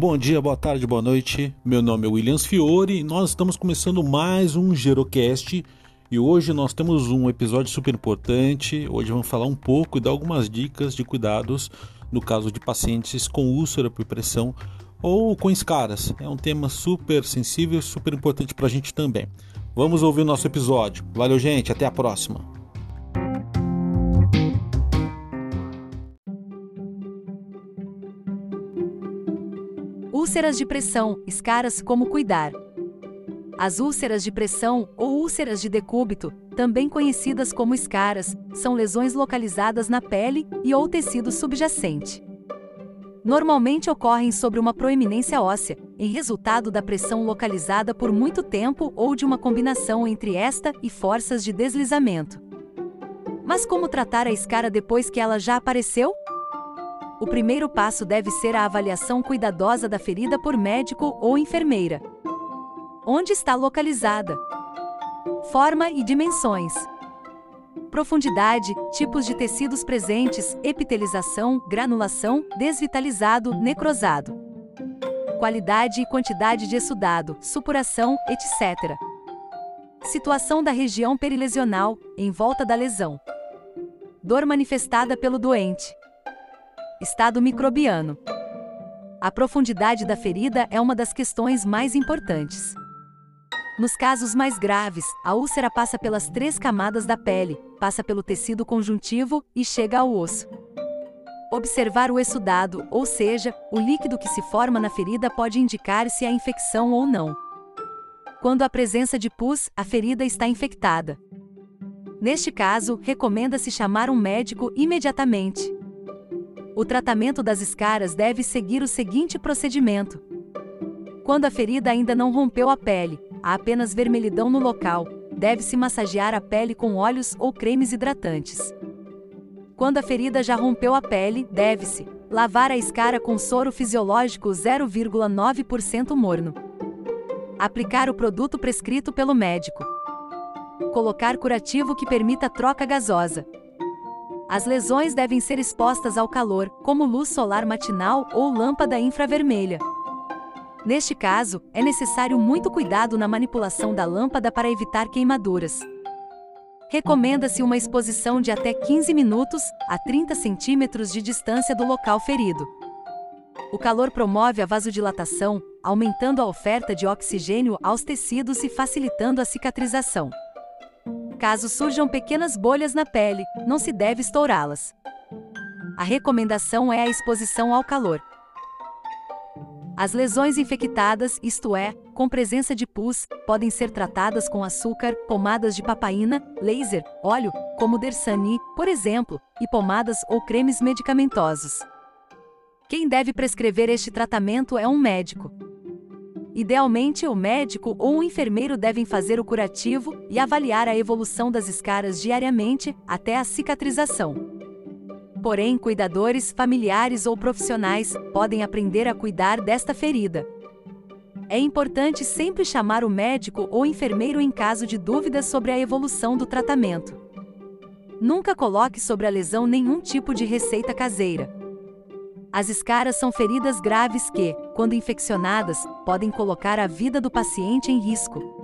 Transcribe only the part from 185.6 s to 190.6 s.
de papaina, laser, óleo, como Dersani, por exemplo, e pomadas ou